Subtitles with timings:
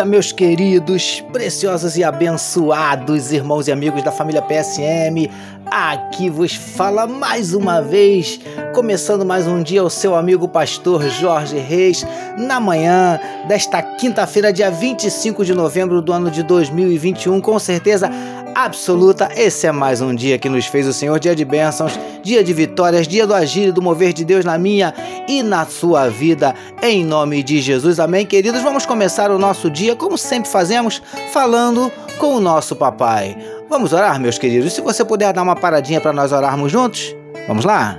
[0.00, 5.30] dia, meus queridos, preciosos e abençoados irmãos e amigos da família PSM.
[5.70, 8.40] Aqui vos fala mais uma vez,
[8.74, 12.06] começando mais um dia, o seu amigo pastor Jorge Reis,
[12.38, 17.40] na manhã desta quinta-feira, dia 25 de novembro do ano de 2021.
[17.40, 18.10] Com certeza
[18.54, 22.42] absoluta, esse é mais um dia que nos fez o Senhor, dia de bênçãos, dia
[22.42, 24.94] de vitórias, dia do agir e do mover de Deus na minha
[25.28, 28.00] e na sua vida, em nome de Jesus.
[28.00, 28.62] Amém, queridos?
[28.62, 33.36] Vamos começar o nosso dia, como sempre fazemos, falando com o nosso papai.
[33.68, 34.72] Vamos orar, meus queridos?
[34.72, 37.14] Se você puder dar uma paradinha para nós orarmos juntos,
[37.46, 37.98] vamos lá?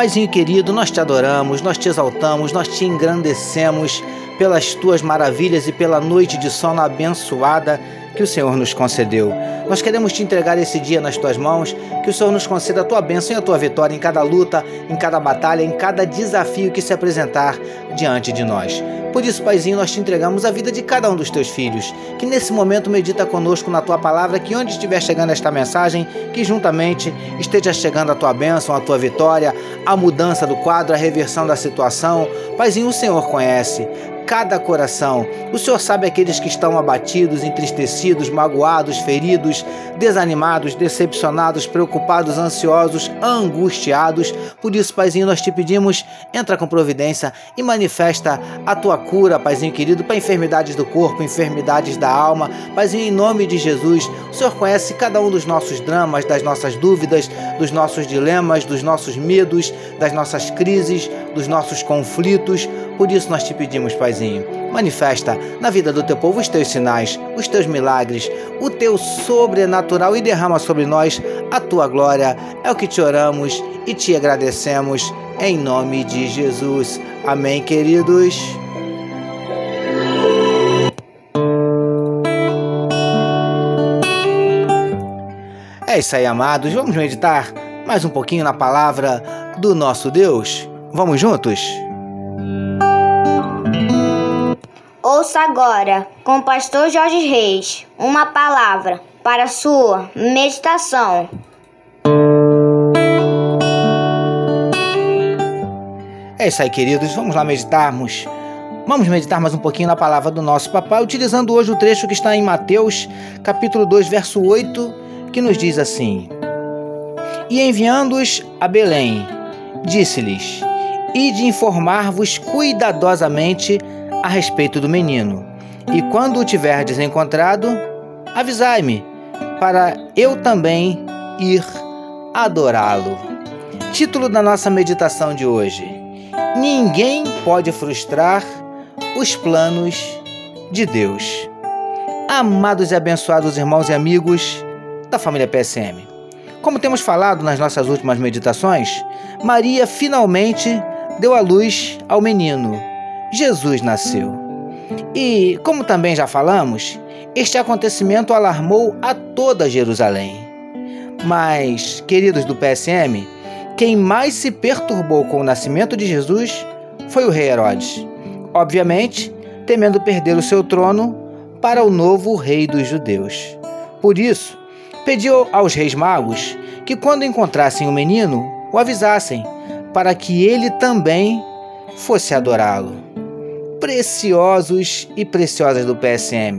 [0.00, 4.02] Paizinho querido, nós te adoramos, nós te exaltamos, nós te engrandecemos
[4.38, 7.78] pelas tuas maravilhas e pela noite de sono abençoada
[8.16, 9.30] que o Senhor nos concedeu.
[9.68, 12.84] Nós queremos te entregar esse dia nas tuas mãos, que o Senhor nos conceda a
[12.84, 16.72] tua bênção e a tua vitória em cada luta, em cada batalha, em cada desafio
[16.72, 17.58] que se apresentar
[17.94, 18.82] diante de nós.
[19.12, 22.26] Por isso, Paizinho, nós te entregamos a vida de cada um dos teus filhos, que
[22.26, 27.12] nesse momento medita conosco na tua palavra, que onde estiver chegando esta mensagem, que juntamente
[27.38, 31.56] esteja chegando a tua bênção, a tua vitória, a mudança do quadro, a reversão da
[31.56, 32.28] situação.
[32.56, 33.86] Paizinho, o Senhor conhece
[34.30, 35.26] cada coração.
[35.52, 39.66] O Senhor sabe aqueles que estão abatidos, entristecidos, magoados, feridos,
[39.98, 44.32] desanimados, decepcionados, preocupados, ansiosos, angustiados.
[44.62, 49.72] Por isso, Paizinho, nós te pedimos, entra com providência e manifesta a tua cura, Paizinho
[49.72, 52.48] querido, para enfermidades do corpo, enfermidades da alma.
[52.72, 56.76] Paizinho, em nome de Jesus, o Senhor conhece cada um dos nossos dramas, das nossas
[56.76, 62.68] dúvidas, dos nossos dilemas, dos nossos medos, das nossas crises, dos nossos conflitos.
[62.96, 64.19] Por isso nós te pedimos, Paizinho,
[64.72, 70.16] manifesta na vida do teu povo os teus sinais, os teus milagres, o teu sobrenatural
[70.16, 71.20] e derrama sobre nós
[71.50, 72.36] a tua glória.
[72.64, 77.00] É o que te oramos e te agradecemos em nome de Jesus.
[77.26, 78.36] Amém, queridos.
[85.86, 86.72] É isso aí, amados.
[86.72, 87.52] Vamos meditar
[87.84, 89.20] mais um pouquinho na palavra
[89.58, 90.68] do nosso Deus.
[90.92, 91.60] Vamos juntos?
[95.02, 101.26] Ouça agora, com o pastor Jorge Reis, uma palavra para sua meditação.
[106.38, 107.14] É isso aí, queridos.
[107.14, 108.26] Vamos lá meditarmos.
[108.86, 112.12] Vamos meditar mais um pouquinho na palavra do nosso papai, utilizando hoje o trecho que
[112.12, 113.08] está em Mateus,
[113.42, 114.94] capítulo 2, verso 8,
[115.32, 116.28] que nos diz assim:
[117.48, 119.26] E enviando-os a Belém,
[119.86, 120.60] disse-lhes:
[121.14, 123.78] Ide informar-vos cuidadosamente
[124.22, 125.44] a respeito do menino.
[125.92, 127.68] E quando o tiverdes encontrado,
[128.34, 129.04] avisai-me,
[129.58, 131.04] para eu também
[131.38, 131.64] ir
[132.34, 133.18] adorá-lo.
[133.92, 135.84] Título da nossa meditação de hoje:
[136.56, 138.44] Ninguém pode frustrar
[139.16, 140.20] os planos
[140.70, 141.48] de Deus.
[142.28, 144.64] Amados e abençoados irmãos e amigos
[145.10, 146.06] da família PSM.
[146.62, 149.04] Como temos falado nas nossas últimas meditações,
[149.42, 150.70] Maria finalmente
[151.18, 152.89] deu à luz ao menino
[153.32, 154.34] Jesus nasceu.
[155.14, 156.98] E, como também já falamos,
[157.34, 160.36] este acontecimento alarmou a toda Jerusalém.
[161.24, 163.26] Mas, queridos do PSM,
[163.76, 166.66] quem mais se perturbou com o nascimento de Jesus
[167.08, 168.04] foi o rei Herodes.
[168.52, 169.32] Obviamente,
[169.64, 171.16] temendo perder o seu trono
[171.60, 173.56] para o novo rei dos judeus.
[174.00, 174.58] Por isso,
[175.04, 179.44] pediu aos reis magos que, quando encontrassem o menino, o avisassem,
[179.94, 181.40] para que ele também
[181.96, 183.09] fosse adorá-lo
[183.80, 186.58] preciosos e preciosas do PSM.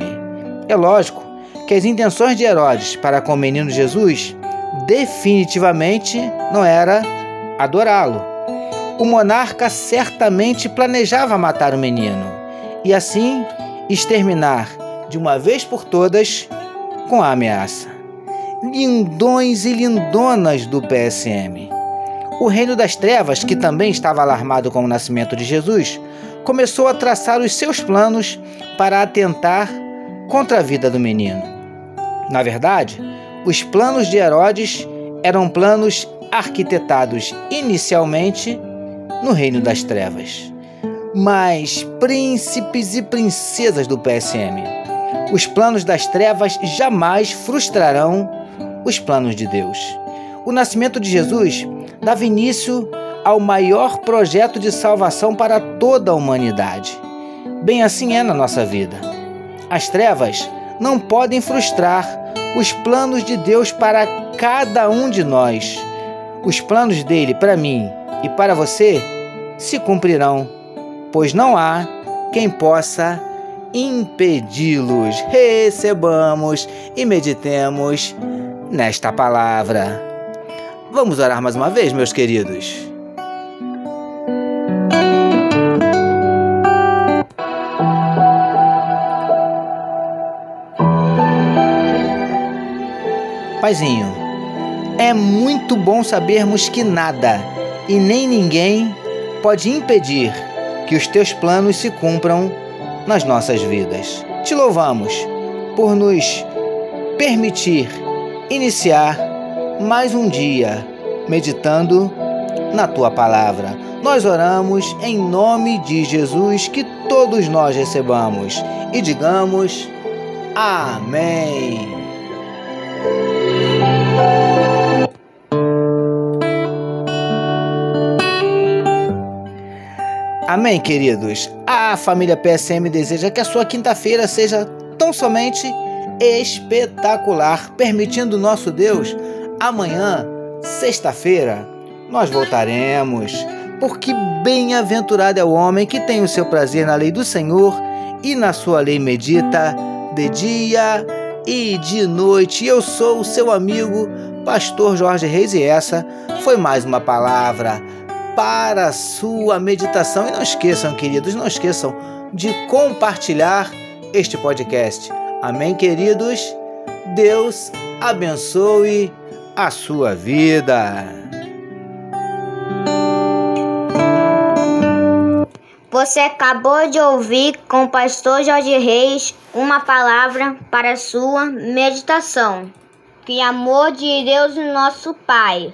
[0.67, 1.23] É lógico
[1.67, 4.35] que as intenções de Herodes para com o menino Jesus
[4.87, 6.19] definitivamente
[6.51, 7.03] não era
[7.59, 8.21] adorá-lo.
[8.99, 12.25] O monarca certamente planejava matar o menino
[12.83, 13.45] e assim
[13.89, 14.69] exterminar
[15.09, 16.49] de uma vez por todas
[17.09, 17.87] com a ameaça.
[18.63, 21.69] Lindões e lindonas do PSM.
[22.39, 25.99] O reino das trevas, que também estava alarmado com o nascimento de Jesus,
[26.43, 28.39] começou a traçar os seus planos
[28.77, 29.69] para atentar
[30.29, 31.41] contra a vida do menino.
[32.29, 33.01] Na verdade,
[33.45, 34.87] os planos de Herodes
[35.23, 38.59] eram planos arquitetados inicialmente
[39.23, 40.51] no reino das trevas.
[41.13, 44.63] Mas, príncipes e princesas do PSM,
[45.33, 48.29] os planos das trevas jamais frustrarão
[48.85, 49.77] os planos de Deus.
[50.45, 51.67] O nascimento de Jesus
[52.01, 52.89] dava início
[53.23, 56.99] ao maior projeto de salvação para toda a humanidade.
[57.63, 58.97] Bem assim é na nossa vida.
[59.69, 62.05] As trevas não podem frustrar
[62.57, 64.05] os planos de Deus para
[64.37, 65.79] cada um de nós,
[66.43, 67.89] os planos dele para mim
[68.23, 69.01] e para você
[69.57, 70.49] se cumprirão,
[71.11, 71.87] pois não há
[72.33, 73.21] quem possa
[73.73, 75.19] impedi-los.
[75.29, 78.15] Recebamos e meditemos
[78.69, 80.01] nesta palavra.
[80.91, 82.90] Vamos orar mais uma vez, meus queridos.
[93.61, 94.11] Paizinho,
[94.97, 97.39] é muito bom sabermos que nada
[97.87, 98.95] e nem ninguém
[99.43, 100.33] pode impedir
[100.87, 102.51] que os teus planos se cumpram
[103.05, 104.25] nas nossas vidas.
[104.43, 105.13] Te louvamos
[105.75, 106.43] por nos
[107.19, 107.87] permitir
[108.49, 109.15] iniciar
[109.79, 110.83] mais um dia
[111.27, 112.11] meditando
[112.73, 113.77] na tua palavra.
[114.01, 119.87] Nós oramos em nome de Jesus que todos nós recebamos e digamos
[120.55, 122.00] amém.
[130.51, 131.49] Amém, queridos.
[131.65, 134.65] A família PSM deseja que a sua quinta-feira seja
[134.97, 135.65] tão somente
[136.19, 139.15] espetacular, permitindo nosso Deus,
[139.61, 140.27] amanhã,
[140.61, 141.65] sexta-feira,
[142.09, 143.33] nós voltaremos.
[143.79, 144.13] Porque
[144.43, 147.73] bem-aventurado é o homem que tem o seu prazer na lei do Senhor
[148.21, 149.73] e na sua lei medita
[150.13, 151.07] de dia
[151.47, 152.65] e de noite.
[152.65, 154.09] Eu sou o seu amigo,
[154.43, 156.05] Pastor Jorge Reis, e essa
[156.43, 157.81] foi mais uma palavra
[158.35, 160.27] para a sua meditação.
[160.27, 161.95] E não esqueçam, queridos, não esqueçam
[162.33, 163.69] de compartilhar
[164.13, 165.11] este podcast.
[165.41, 166.55] Amém, queridos?
[167.15, 169.11] Deus abençoe
[169.55, 171.21] a sua vida.
[175.89, 182.71] Você acabou de ouvir com o pastor Jorge Reis uma palavra para a sua meditação.
[183.25, 185.73] Que amor de Deus, nosso Pai